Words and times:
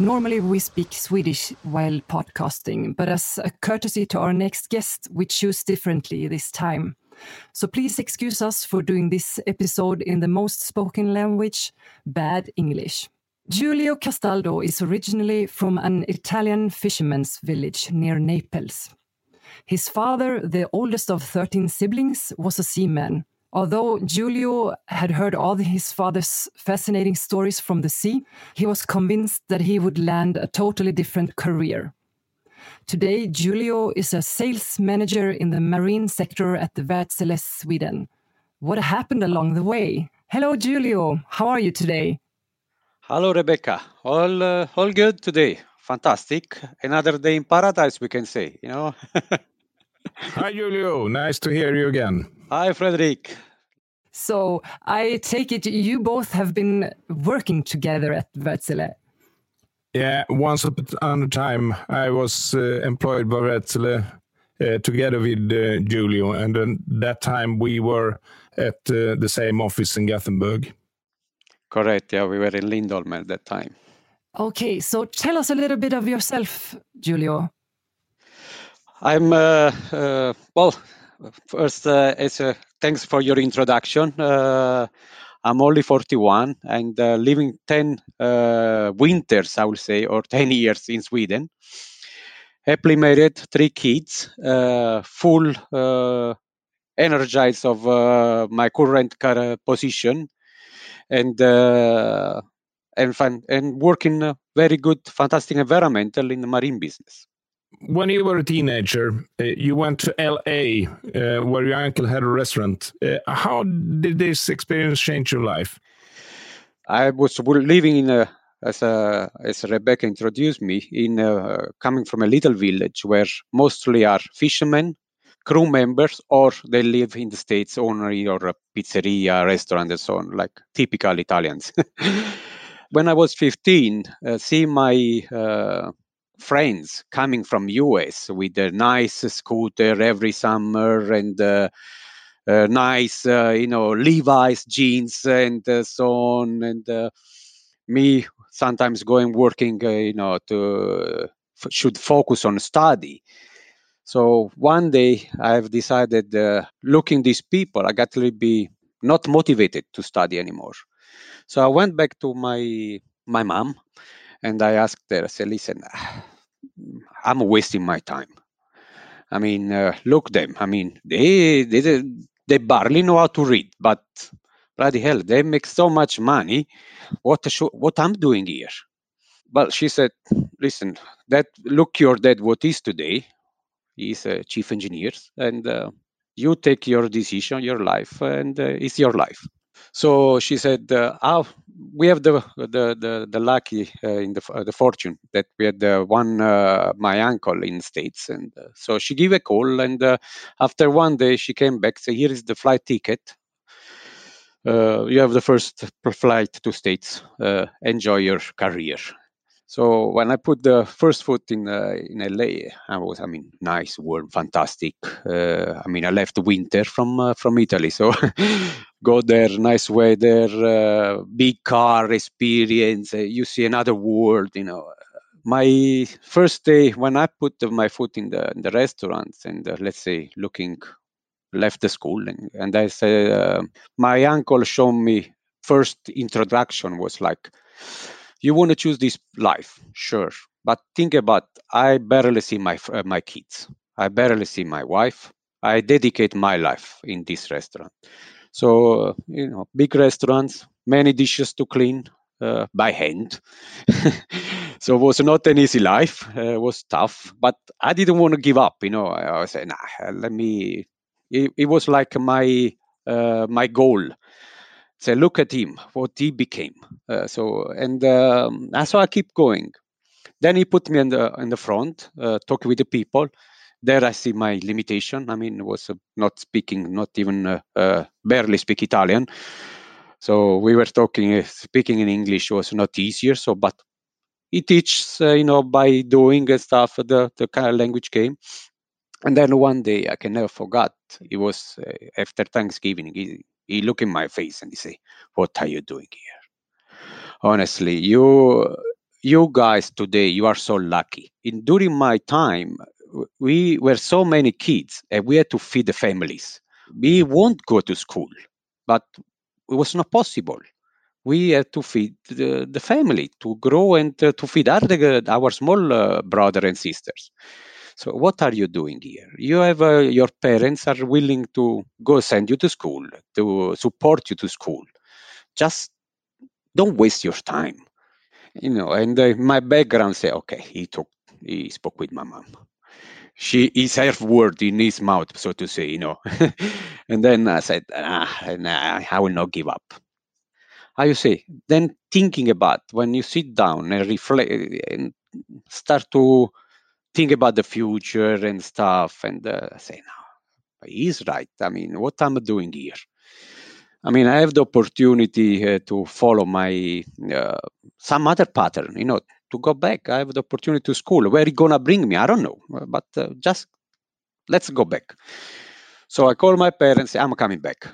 Normally, 0.00 0.40
we 0.40 0.58
speak 0.58 0.92
Swedish 0.92 1.50
while 1.62 2.00
podcasting, 2.08 2.96
but 2.96 3.08
as 3.08 3.38
a 3.44 3.50
courtesy 3.62 4.04
to 4.06 4.18
our 4.18 4.32
next 4.32 4.68
guest, 4.68 5.06
we 5.12 5.24
choose 5.24 5.62
differently 5.62 6.26
this 6.26 6.50
time. 6.50 6.96
So 7.52 7.68
please 7.68 8.00
excuse 8.00 8.42
us 8.42 8.64
for 8.64 8.82
doing 8.82 9.10
this 9.10 9.38
episode 9.46 10.02
in 10.02 10.18
the 10.18 10.26
most 10.26 10.62
spoken 10.62 11.14
language, 11.14 11.72
bad 12.04 12.50
English. 12.56 13.08
Giulio 13.48 13.94
Castaldo 13.94 14.60
is 14.60 14.82
originally 14.82 15.46
from 15.46 15.78
an 15.78 16.04
Italian 16.08 16.70
fisherman's 16.70 17.38
village 17.44 17.92
near 17.92 18.18
Naples. 18.18 18.90
His 19.64 19.88
father, 19.88 20.40
the 20.40 20.68
oldest 20.72 21.08
of 21.08 21.22
13 21.22 21.68
siblings, 21.68 22.32
was 22.36 22.58
a 22.58 22.64
seaman. 22.64 23.26
Although 23.54 24.00
Giulio 24.00 24.74
had 24.86 25.12
heard 25.12 25.34
all 25.34 25.54
his 25.54 25.92
father's 25.92 26.48
fascinating 26.56 27.14
stories 27.14 27.60
from 27.60 27.82
the 27.82 27.88
sea, 27.88 28.24
he 28.54 28.66
was 28.66 28.84
convinced 28.84 29.42
that 29.48 29.60
he 29.60 29.78
would 29.78 29.96
land 29.96 30.36
a 30.36 30.48
totally 30.48 30.90
different 30.90 31.36
career. 31.36 31.94
Today, 32.86 33.28
Giulio 33.28 33.92
is 33.94 34.12
a 34.12 34.22
sales 34.22 34.80
manager 34.80 35.30
in 35.30 35.50
the 35.50 35.60
marine 35.60 36.08
sector 36.08 36.56
at 36.56 36.74
the 36.74 36.82
Wärtsilä, 36.82 37.38
Sweden. 37.38 38.08
What 38.58 38.78
happened 38.78 39.22
along 39.22 39.54
the 39.54 39.62
way? 39.62 40.08
Hello, 40.32 40.56
Giulio. 40.56 41.20
How 41.28 41.48
are 41.48 41.60
you 41.60 41.70
today? 41.70 42.18
Hello, 43.02 43.32
Rebecca. 43.32 43.80
All 44.02 44.42
uh, 44.42 44.66
all 44.76 44.92
good 44.92 45.22
today. 45.22 45.60
Fantastic. 45.78 46.58
Another 46.82 47.18
day 47.18 47.36
in 47.36 47.44
paradise, 47.44 48.00
we 48.00 48.08
can 48.08 48.26
say. 48.26 48.58
You 48.62 48.68
know. 48.70 48.94
Hi, 50.16 50.52
Giulio. 50.52 51.08
Nice 51.08 51.38
to 51.40 51.50
hear 51.50 51.76
you 51.76 51.88
again. 51.88 52.33
Hi, 52.50 52.72
Frederick. 52.72 53.36
So 54.12 54.62
I 54.86 55.18
take 55.22 55.50
it 55.50 55.66
you 55.66 56.00
both 56.00 56.32
have 56.32 56.52
been 56.54 56.92
working 57.08 57.62
together 57.62 58.12
at 58.12 58.28
Wärtsilä. 58.36 58.94
Yeah, 59.94 60.24
once 60.28 60.64
upon 60.64 61.22
a 61.22 61.28
time 61.28 61.74
I 61.88 62.10
was 62.10 62.54
uh, 62.54 62.86
employed 62.86 63.28
by 63.28 63.36
Wärtsilä 63.36 64.04
uh, 64.60 64.78
together 64.82 65.20
with 65.20 65.52
uh, 65.52 65.82
Giulio, 65.88 66.32
and 66.32 66.56
at 66.56 66.68
that 67.00 67.20
time 67.20 67.58
we 67.58 67.80
were 67.80 68.20
at 68.56 68.90
uh, 68.90 69.16
the 69.20 69.28
same 69.28 69.60
office 69.60 70.00
in 70.00 70.06
Gothenburg. 70.06 70.72
Correct. 71.70 72.12
Yeah, 72.12 72.26
we 72.26 72.38
were 72.38 72.56
in 72.56 72.70
Lindholm 72.70 73.12
at 73.12 73.26
that 73.28 73.44
time. 73.44 73.74
Okay, 74.38 74.80
so 74.80 75.04
tell 75.04 75.38
us 75.38 75.50
a 75.50 75.54
little 75.54 75.76
bit 75.76 75.92
of 75.92 76.08
yourself, 76.08 76.76
Giulio. 77.00 77.50
I'm 79.00 79.32
uh, 79.32 79.72
uh, 79.92 80.32
well. 80.54 80.74
First, 81.46 81.86
uh, 81.86 82.14
it's 82.18 82.40
a, 82.40 82.56
thanks 82.80 83.04
for 83.04 83.20
your 83.20 83.38
introduction. 83.38 84.12
Uh, 84.18 84.86
I'm 85.44 85.60
only 85.62 85.82
41 85.82 86.56
and 86.64 86.98
uh, 86.98 87.16
living 87.16 87.58
10 87.66 88.00
uh, 88.18 88.92
winters, 88.96 89.58
I 89.58 89.64
will 89.64 89.76
say, 89.76 90.06
or 90.06 90.22
10 90.28 90.50
years 90.50 90.88
in 90.88 91.02
Sweden. 91.02 91.50
Happily 92.66 92.96
married, 92.96 93.36
three 93.52 93.68
kids, 93.68 94.30
uh, 94.42 95.02
full 95.04 95.52
energized 96.96 97.66
of 97.66 98.50
my 98.50 98.70
current 98.70 99.14
position, 99.66 100.28
and 101.10 101.38
and 102.96 103.14
fun, 103.14 103.42
and 103.50 103.82
work 103.82 104.06
in 104.06 104.22
a 104.22 104.36
very 104.56 104.78
good, 104.78 105.00
fantastic 105.04 105.58
environmental 105.58 106.30
in 106.30 106.40
the 106.40 106.46
marine 106.46 106.78
business 106.78 107.26
when 107.80 108.08
you 108.08 108.24
were 108.24 108.38
a 108.38 108.44
teenager, 108.44 109.26
uh, 109.40 109.44
you 109.44 109.76
went 109.76 110.00
to 110.00 110.14
LA, 110.18 110.88
uh, 111.14 111.44
where 111.44 111.64
your 111.64 111.76
uncle 111.76 112.06
had 112.06 112.22
a 112.22 112.26
restaurant. 112.26 112.92
Uh, 113.02 113.18
how 113.26 113.62
did 113.62 114.18
this 114.18 114.48
experience 114.48 115.00
change 115.00 115.32
your 115.32 115.42
life? 115.42 115.78
I 116.88 117.10
was 117.10 117.38
living 117.38 117.96
in 117.96 118.10
a, 118.10 118.30
as 118.62 118.82
a, 118.82 119.30
as 119.42 119.64
Rebecca 119.64 120.06
introduced 120.06 120.60
me, 120.60 120.86
in 120.92 121.18
a, 121.18 121.68
coming 121.80 122.04
from 122.04 122.22
a 122.22 122.26
little 122.26 122.52
village 122.52 123.04
where 123.04 123.26
mostly 123.52 124.04
are 124.04 124.20
fishermen, 124.34 124.96
crew 125.44 125.66
members, 125.66 126.20
or 126.28 126.52
they 126.68 126.82
live 126.82 127.16
in 127.16 127.28
the 127.28 127.36
states, 127.36 127.78
owner 127.78 128.10
or 128.30 128.48
a 128.48 128.54
pizzeria, 128.76 129.44
restaurant, 129.44 129.90
and 129.90 130.00
so 130.00 130.18
on, 130.18 130.30
like 130.30 130.52
typical 130.74 131.18
Italians. 131.18 131.72
when 132.90 133.08
I 133.08 133.14
was 133.14 133.34
15, 133.34 134.04
uh, 134.26 134.38
see 134.38 134.66
my 134.66 135.22
friends 136.38 137.04
coming 137.10 137.44
from 137.44 137.68
US 137.68 138.28
with 138.30 138.58
a 138.58 138.70
nice 138.70 139.14
scooter 139.32 140.00
every 140.02 140.32
summer 140.32 141.12
and 141.12 141.40
uh, 141.40 141.68
uh, 142.48 142.66
nice, 142.70 143.26
uh, 143.26 143.50
you 143.50 143.66
know, 143.66 143.90
Levi's 143.90 144.64
jeans 144.66 145.24
and 145.24 145.66
uh, 145.68 145.84
so 145.84 146.06
on, 146.12 146.62
and 146.62 146.88
uh, 146.88 147.10
me 147.88 148.26
sometimes 148.50 149.02
going 149.04 149.32
working, 149.32 149.80
uh, 149.84 149.90
you 149.90 150.14
know, 150.14 150.38
to 150.48 151.28
f- 151.62 151.72
should 151.72 151.98
focus 151.98 152.44
on 152.44 152.58
study. 152.58 153.22
So 154.04 154.50
one 154.56 154.90
day 154.90 155.28
I've 155.40 155.70
decided, 155.70 156.34
looking 156.82 157.22
these 157.22 157.42
people, 157.42 157.86
I 157.86 157.92
got 157.92 158.10
to 158.12 158.30
be 158.32 158.70
not 159.02 159.26
motivated 159.28 159.84
to 159.94 160.02
study 160.02 160.38
anymore. 160.38 160.72
So 161.46 161.62
I 161.64 161.68
went 161.68 161.96
back 161.96 162.18
to 162.20 162.34
my 162.34 163.00
my 163.26 163.42
mom 163.44 163.76
and 164.44 164.62
I 164.62 164.74
asked 164.74 165.06
her, 165.10 165.24
I 165.24 165.28
said, 165.28 165.48
listen, 165.48 165.82
I'm 167.24 167.40
wasting 167.40 167.84
my 167.84 168.00
time. 168.00 168.28
I 169.30 169.38
mean, 169.38 169.72
uh, 169.72 169.96
look 170.04 170.30
them. 170.30 170.56
I 170.60 170.66
mean, 170.66 171.00
they, 171.04 171.64
they 171.64 172.02
they 172.48 172.58
barely 172.58 173.02
know 173.02 173.18
how 173.18 173.28
to 173.28 173.44
read, 173.44 173.70
but 173.80 174.04
bloody 174.76 175.00
hell, 175.00 175.22
they 175.22 175.42
make 175.42 175.66
so 175.66 175.90
much 175.90 176.20
money. 176.20 176.68
What 177.22 177.46
what 177.72 177.98
I'm 178.00 178.14
doing 178.14 178.46
here? 178.46 178.68
Well, 179.52 179.70
she 179.70 179.88
said, 179.88 180.12
listen, 180.60 180.98
that 181.28 181.46
look 181.64 182.00
your 182.00 182.16
dad 182.16 182.40
what 182.40 182.64
is 182.64 182.80
today. 182.82 183.26
He's 183.96 184.26
a 184.26 184.44
chief 184.44 184.72
engineer, 184.72 185.12
and 185.38 185.66
uh, 185.66 185.90
you 186.36 186.56
take 186.56 186.86
your 186.88 187.08
decision, 187.08 187.62
your 187.62 187.80
life, 187.80 188.20
and 188.22 188.58
uh, 188.60 188.64
it's 188.64 188.98
your 188.98 189.12
life. 189.12 189.46
So 189.92 190.38
she 190.40 190.56
said, 190.56 190.90
uh, 190.92 191.18
oh, 191.22 191.46
we 191.94 192.06
have 192.08 192.22
the 192.22 192.42
the 192.56 192.96
the, 192.98 193.26
the 193.30 193.40
lucky 193.40 193.90
uh, 194.02 194.08
in 194.26 194.32
the 194.34 194.42
uh, 194.52 194.64
the 194.64 194.72
fortune 194.72 195.18
that 195.32 195.46
we 195.58 195.66
had 195.66 195.82
uh, 195.82 196.04
one 196.04 196.40
uh, 196.40 196.92
my 196.96 197.20
uncle 197.20 197.62
in 197.62 197.80
states, 197.80 198.28
and 198.28 198.52
uh, 198.56 198.68
so 198.74 198.98
she 198.98 199.14
gave 199.14 199.32
a 199.32 199.40
call, 199.40 199.80
and 199.80 200.02
after 200.60 200.90
one 200.90 201.16
day 201.16 201.36
she 201.36 201.54
came 201.54 201.80
back. 201.80 201.98
So 201.98 202.12
here 202.12 202.30
is 202.32 202.42
the 202.44 202.54
flight 202.54 202.84
ticket. 202.86 203.20
you 204.64 205.20
have 205.20 205.32
the 205.32 205.40
first 205.40 205.84
flight 206.12 206.52
to 206.62 206.72
states. 206.72 207.22
enjoy 207.82 208.16
your 208.16 208.40
career. 208.56 208.98
So 209.74 210.06
when 210.10 210.30
I 210.30 210.36
put 210.36 210.62
the 210.62 210.86
first 210.86 211.24
foot 211.24 211.50
in 211.50 211.66
uh, 211.66 211.96
in 212.12 212.18
LA, 212.38 212.52
I 212.88 212.96
was, 212.96 213.18
I 213.18 213.26
mean, 213.26 213.50
nice, 213.60 213.98
warm, 213.98 214.28
fantastic. 214.30 214.94
Uh, 215.26 215.82
I 215.84 215.88
mean, 215.88 216.04
I 216.04 216.10
left 216.10 216.38
winter 216.38 216.84
from 216.84 217.18
uh, 217.18 217.34
from 217.34 217.58
Italy, 217.58 217.90
so 217.90 218.12
go 219.02 219.20
there, 219.20 219.48
nice 219.58 219.90
weather, 219.90 220.46
uh, 220.76 221.24
big 221.42 221.56
car 221.64 222.12
experience. 222.12 223.14
Uh, 223.14 223.26
you 223.38 223.44
see 223.44 223.64
another 223.66 223.96
world, 223.96 224.50
you 224.54 224.62
know. 224.62 224.92
My 225.44 226.06
first 226.22 226.64
day 226.64 226.90
when 226.92 227.16
I 227.16 227.26
put 227.26 227.54
my 227.82 227.88
foot 227.88 228.16
in 228.16 228.30
the 228.30 228.52
in 228.54 228.62
the 228.62 228.70
restaurants 228.70 229.44
and 229.44 229.66
uh, 229.66 229.76
let's 229.80 230.02
say 230.08 230.30
looking 230.36 230.78
left 231.52 231.80
the 231.80 231.88
school 231.88 232.28
and, 232.28 232.48
and 232.54 232.76
I 232.76 232.86
said, 232.86 233.66
my 233.98 234.24
uncle 234.24 234.62
showed 234.64 234.98
me 235.10 235.34
first 235.62 235.98
introduction 236.10 236.98
was 236.98 237.20
like 237.20 237.50
you 238.44 238.54
want 238.54 238.70
to 238.70 238.76
choose 238.76 238.98
this 238.98 239.18
life, 239.38 239.80
sure, 239.94 240.30
but 240.64 240.80
think 240.96 241.14
about 241.14 241.44
I 241.72 241.98
barely 241.98 242.42
see 242.42 242.58
my 242.58 242.78
uh, 242.92 243.02
my 243.04 243.20
kids. 243.20 243.68
I 243.98 244.08
barely 244.08 244.46
see 244.46 244.64
my 244.64 244.84
wife. 244.84 245.32
I 245.62 245.80
dedicate 245.80 246.34
my 246.34 246.56
life 246.56 247.00
in 247.04 247.24
this 247.24 247.50
restaurant. 247.50 247.92
So 248.52 249.00
uh, 249.00 249.12
you 249.28 249.48
know, 249.50 249.66
big 249.74 249.94
restaurants, 249.94 250.66
many 250.86 251.12
dishes 251.12 251.52
to 251.54 251.66
clean 251.66 252.04
uh, 252.40 252.66
by 252.74 252.92
hand. 252.92 253.40
so 254.80 254.96
it 254.96 255.00
was 255.00 255.20
not 255.20 255.46
an 255.46 255.58
easy 255.58 255.78
life. 255.80 256.26
Uh, 256.36 256.54
it 256.54 256.60
was 256.60 256.82
tough, 256.84 257.32
but 257.40 257.56
I 257.80 257.92
didn't 257.92 258.18
want 258.18 258.34
to 258.34 258.40
give 258.40 258.58
up. 258.58 258.76
You 258.82 258.90
know, 258.90 259.06
I, 259.06 259.42
I 259.42 259.44
said, 259.46 259.68
nah, 259.68 260.10
let 260.12 260.32
me. 260.32 260.86
It, 261.30 261.52
it 261.56 261.66
was 261.66 261.88
like 261.88 262.18
my 262.18 262.72
uh, 263.06 263.46
my 263.48 263.66
goal 263.66 264.08
say, 265.04 265.14
look 265.14 265.38
at 265.38 265.52
him, 265.52 265.78
what 265.92 266.12
he 266.16 266.30
became. 266.30 266.74
Uh, 267.08 267.26
so 267.26 267.66
and 267.76 268.02
um, 268.04 268.70
so 268.84 268.98
I 268.98 269.06
keep 269.06 269.32
going. 269.34 269.72
Then 270.40 270.56
he 270.56 270.64
put 270.64 270.90
me 270.90 270.98
in 270.98 271.08
the 271.10 271.32
in 271.38 271.48
the 271.50 271.56
front, 271.56 272.10
uh, 272.20 272.38
talk 272.46 272.64
with 272.64 272.78
the 272.78 272.84
people. 272.84 273.28
There 273.82 274.04
I 274.04 274.12
see 274.12 274.32
my 274.32 274.60
limitation. 274.64 275.28
I 275.30 275.36
mean, 275.36 275.64
was 275.64 275.90
uh, 275.90 275.94
not 276.16 276.40
speaking, 276.40 276.94
not 276.94 277.10
even 277.16 277.46
uh, 277.46 277.60
uh, 277.76 278.04
barely 278.24 278.56
speak 278.58 278.82
Italian. 278.82 279.26
So 280.20 280.56
we 280.56 280.74
were 280.74 280.86
talking, 280.86 281.34
uh, 281.34 281.42
speaking 281.44 282.00
in 282.00 282.08
English 282.08 282.50
was 282.50 282.72
not 282.72 282.98
easier. 282.98 283.34
So, 283.34 283.54
but 283.54 283.74
he 284.50 284.62
teaches, 284.62 285.18
you 285.20 285.44
know, 285.44 285.62
by 285.62 286.00
doing 286.02 286.50
and 286.50 286.60
stuff. 286.60 286.96
The 286.96 287.30
the 287.36 287.46
kind 287.48 287.68
of 287.68 287.76
language 287.76 288.10
came. 288.10 288.36
And 289.24 289.36
then 289.36 289.56
one 289.56 289.82
day 289.82 290.08
I 290.10 290.16
can 290.16 290.32
never 290.32 290.48
forget. 290.48 290.92
It 291.30 291.36
was 291.36 291.78
after 292.18 292.44
Thanksgiving. 292.44 293.12
He, 293.14 293.44
he 293.66 293.82
look 293.82 294.02
in 294.02 294.08
my 294.10 294.28
face 294.28 294.62
and 294.62 294.70
he 294.72 294.76
say, 294.76 294.98
"What 295.34 295.50
are 295.60 295.66
you 295.66 295.80
doing 295.82 296.08
here? 296.10 296.40
Honestly, 297.42 297.96
you 297.96 298.76
you 299.22 299.48
guys 299.52 299.90
today, 299.90 300.26
you 300.28 300.46
are 300.46 300.54
so 300.54 300.74
lucky. 300.76 301.32
In 301.44 301.64
during 301.64 301.94
my 301.94 302.18
time, 302.18 302.76
we 303.38 303.78
were 303.78 303.96
so 303.96 304.24
many 304.24 304.52
kids, 304.52 305.02
and 305.10 305.24
we 305.24 305.36
had 305.36 305.50
to 305.50 305.58
feed 305.58 305.86
the 305.86 305.92
families. 305.92 306.60
We 307.00 307.22
won't 307.22 307.64
go 307.66 307.80
to 307.80 307.94
school, 307.94 308.28
but 308.86 309.02
it 309.70 309.74
was 309.74 309.94
not 309.94 310.10
possible. 310.10 310.58
We 311.24 311.50
had 311.50 311.72
to 311.72 311.82
feed 311.82 312.14
the, 312.28 312.66
the 312.70 312.80
family 312.80 313.30
to 313.40 313.56
grow 313.56 313.94
and 313.94 314.12
uh, 314.22 314.32
to 314.32 314.46
feed 314.46 314.68
our, 314.68 314.80
our 315.28 315.50
small 315.50 315.92
uh, 315.92 316.22
brother 316.22 316.66
and 316.66 316.76
sisters. 316.76 317.30
So 317.96 318.12
what 318.12 318.42
are 318.42 318.52
you 318.52 318.66
doing 318.66 319.00
here? 319.00 319.30
You 319.38 319.58
have 319.58 319.82
uh, 319.82 319.98
your 320.00 320.28
parents 320.42 320.86
are 320.88 321.04
willing 321.06 321.46
to 321.54 321.84
go 322.02 322.20
send 322.20 322.50
you 322.50 322.56
to 322.56 322.68
school, 322.68 323.06
to 323.36 323.76
support 323.76 324.30
you 324.30 324.36
to 324.36 324.48
school. 324.48 324.82
Just 325.56 325.90
don't 326.76 326.96
waste 326.96 327.24
your 327.24 327.34
time. 327.34 327.76
You 328.60 328.70
know, 328.70 328.92
and 328.92 329.18
uh, 329.18 329.34
my 329.38 329.60
background 329.60 330.16
say, 330.16 330.30
okay, 330.30 330.60
he 330.60 330.86
took, 330.86 331.08
he 331.44 331.70
spoke 331.70 331.98
with 332.00 332.12
my 332.12 332.24
mom. 332.24 332.46
She 333.34 333.66
is 333.74 333.96
her 333.96 334.12
word 334.20 334.62
in 334.62 334.78
his 334.80 335.00
mouth, 335.00 335.36
so 335.36 335.52
to 335.52 335.68
say, 335.68 335.86
you 335.88 335.98
know. 335.98 336.18
and 337.08 337.24
then 337.24 337.48
I 337.48 337.60
said, 337.60 337.84
ah, 337.94 338.28
nah, 338.58 339.00
I 339.10 339.20
will 339.20 339.30
not 339.32 339.52
give 339.52 339.68
up. 339.68 339.82
How 340.96 341.04
you 341.04 341.14
say? 341.14 341.44
Then 341.68 341.96
thinking 342.12 342.50
about 342.50 342.80
when 342.92 343.14
you 343.14 343.22
sit 343.22 343.54
down 343.54 343.92
and 343.92 344.08
reflect 344.08 344.50
and 344.90 345.12
start 345.68 346.06
to 346.12 346.50
think 347.14 347.30
about 347.32 347.54
the 347.54 347.62
future 347.62 348.34
and 348.34 348.62
stuff 348.62 349.24
and 349.24 349.46
uh, 349.46 349.76
say 349.78 349.96
no 349.96 350.12
he's 350.86 351.22
right. 351.26 351.48
I 351.60 351.68
mean 351.70 351.98
what 352.00 352.20
i'm 352.20 352.34
doing 352.34 352.72
here? 352.72 352.94
I 354.04 354.10
mean 354.10 354.26
i 354.26 354.36
have 354.40 354.54
the 354.54 354.62
opportunity 354.62 355.66
uh, 355.66 355.78
to 355.86 356.04
follow 356.04 356.44
my 356.44 357.04
uh, 357.32 357.58
some 357.98 358.26
other 358.26 358.46
pattern 358.46 358.94
you 358.96 359.04
know 359.04 359.20
to 359.50 359.58
go 359.58 359.74
back. 359.74 360.08
I 360.08 360.18
have 360.18 360.34
the 360.34 360.40
opportunity 360.40 360.82
to 360.82 360.94
school. 360.94 361.30
Where 361.30 361.46
it 361.46 361.54
gonna 361.54 361.78
bring 361.78 362.08
me? 362.08 362.16
I 362.16 362.26
don't 362.26 362.42
know. 362.42 362.58
But 362.68 363.04
uh, 363.16 363.28
just 363.38 363.68
let's 364.48 364.68
go 364.70 364.84
back. 364.84 365.14
So 366.08 366.28
i 366.28 366.34
call 366.34 366.56
my 366.56 366.70
parents. 366.70 367.14
I'm 367.14 367.34
coming 367.34 367.60
back. 367.60 367.86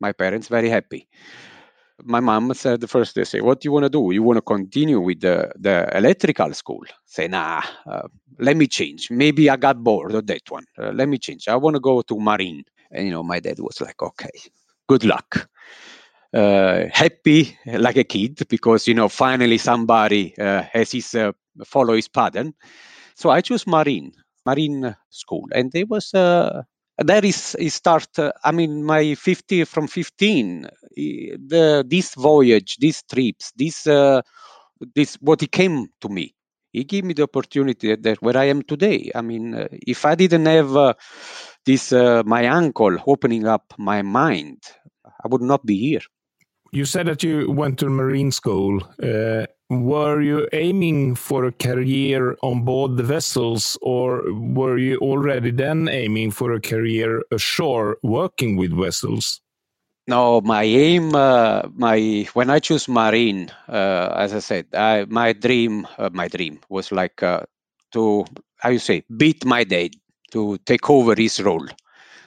My 0.00 0.12
parents 0.12 0.48
very 0.48 0.68
happy 0.68 1.08
my 2.04 2.20
mom 2.20 2.52
said 2.54 2.80
the 2.80 2.88
first 2.88 3.14
day, 3.14 3.24
say, 3.24 3.40
what 3.40 3.60
do 3.60 3.66
you 3.66 3.72
want 3.72 3.84
to 3.84 3.90
do? 3.90 4.10
You 4.12 4.22
want 4.22 4.36
to 4.36 4.42
continue 4.42 5.00
with 5.00 5.20
the, 5.20 5.52
the 5.58 5.88
electrical 5.96 6.52
school? 6.54 6.82
Say, 7.06 7.28
nah, 7.28 7.62
uh, 7.86 8.08
let 8.38 8.56
me 8.56 8.66
change. 8.66 9.10
Maybe 9.10 9.48
I 9.48 9.56
got 9.56 9.82
bored 9.82 10.14
of 10.14 10.26
that 10.26 10.42
one. 10.50 10.64
Uh, 10.78 10.90
let 10.92 11.08
me 11.08 11.18
change. 11.18 11.48
I 11.48 11.56
want 11.56 11.76
to 11.76 11.80
go 11.80 12.02
to 12.02 12.18
marine. 12.18 12.64
And, 12.90 13.06
you 13.06 13.12
know, 13.12 13.22
my 13.22 13.40
dad 13.40 13.58
was 13.58 13.80
like, 13.80 14.02
okay, 14.02 14.30
good 14.88 15.04
luck. 15.04 15.48
Uh, 16.34 16.86
happy 16.92 17.58
like 17.66 17.96
a 17.96 18.04
kid 18.04 18.40
because, 18.48 18.88
you 18.88 18.94
know, 18.94 19.08
finally 19.08 19.58
somebody 19.58 20.34
uh, 20.38 20.62
has 20.72 20.92
his, 20.92 21.14
uh, 21.14 21.32
follow 21.64 21.94
his 21.94 22.08
pattern. 22.08 22.54
So 23.14 23.30
I 23.30 23.42
chose 23.42 23.66
marine, 23.66 24.12
marine 24.46 24.96
school. 25.10 25.46
And 25.54 25.74
it 25.74 25.88
was, 25.88 26.14
uh, 26.14 26.62
there 27.02 27.24
is 27.24 27.56
it 27.58 27.70
start 27.70 28.18
uh, 28.18 28.32
i 28.44 28.52
mean 28.52 28.84
my 28.84 29.14
50 29.14 29.64
from 29.64 29.86
15 29.86 30.68
the 30.96 31.84
this 31.86 32.14
voyage 32.14 32.76
these 32.78 33.02
trips 33.02 33.52
this 33.56 33.86
uh, 33.86 34.22
this 34.94 35.14
what 35.16 35.40
he 35.40 35.46
came 35.46 35.88
to 36.00 36.08
me. 36.08 36.34
He 36.72 36.84
gave 36.84 37.04
me 37.04 37.12
the 37.12 37.24
opportunity 37.24 37.94
that 37.94 38.22
where 38.22 38.36
i 38.36 38.44
am 38.44 38.62
today. 38.62 39.10
I 39.14 39.22
mean 39.22 39.54
uh, 39.54 39.68
if 39.86 40.04
i 40.04 40.14
didn't 40.14 40.46
have 40.46 40.76
uh, 40.76 40.94
this 41.66 41.92
uh, 41.92 42.22
my 42.24 42.46
uncle 42.46 42.96
opening 43.06 43.46
up 43.46 43.74
my 43.78 44.02
mind 44.02 44.58
i 45.24 45.28
would 45.28 45.42
not 45.42 45.64
be 45.64 45.78
here. 45.78 46.02
You 46.72 46.86
said 46.86 47.06
that 47.06 47.22
you 47.22 47.50
went 47.50 47.78
to 47.80 47.90
marine 47.90 48.32
school 48.32 48.82
uh, 49.02 49.46
were 49.80 50.20
you 50.20 50.48
aiming 50.52 51.14
for 51.14 51.44
a 51.44 51.52
career 51.52 52.36
on 52.42 52.64
board 52.64 52.96
the 52.96 53.02
vessels, 53.02 53.78
or 53.82 54.22
were 54.32 54.78
you 54.78 54.98
already 54.98 55.50
then 55.50 55.88
aiming 55.88 56.30
for 56.30 56.52
a 56.52 56.60
career 56.60 57.22
ashore 57.30 57.96
working 58.02 58.56
with 58.56 58.72
vessels? 58.72 59.40
No, 60.06 60.40
my 60.40 60.64
aim, 60.64 61.14
uh, 61.14 61.62
my 61.74 62.26
when 62.34 62.50
I 62.50 62.58
choose 62.58 62.88
marine, 62.88 63.50
uh, 63.68 64.12
as 64.16 64.34
I 64.34 64.40
said, 64.40 64.66
I, 64.74 65.06
my 65.08 65.32
dream, 65.32 65.86
uh, 65.96 66.10
my 66.12 66.28
dream 66.28 66.58
was 66.68 66.90
like 66.90 67.22
uh, 67.22 67.42
to 67.92 68.24
how 68.56 68.70
you 68.70 68.80
say 68.80 69.04
beat 69.16 69.44
my 69.44 69.64
dad 69.64 69.92
to 70.32 70.58
take 70.66 70.90
over 70.90 71.14
his 71.14 71.40
role. 71.40 71.66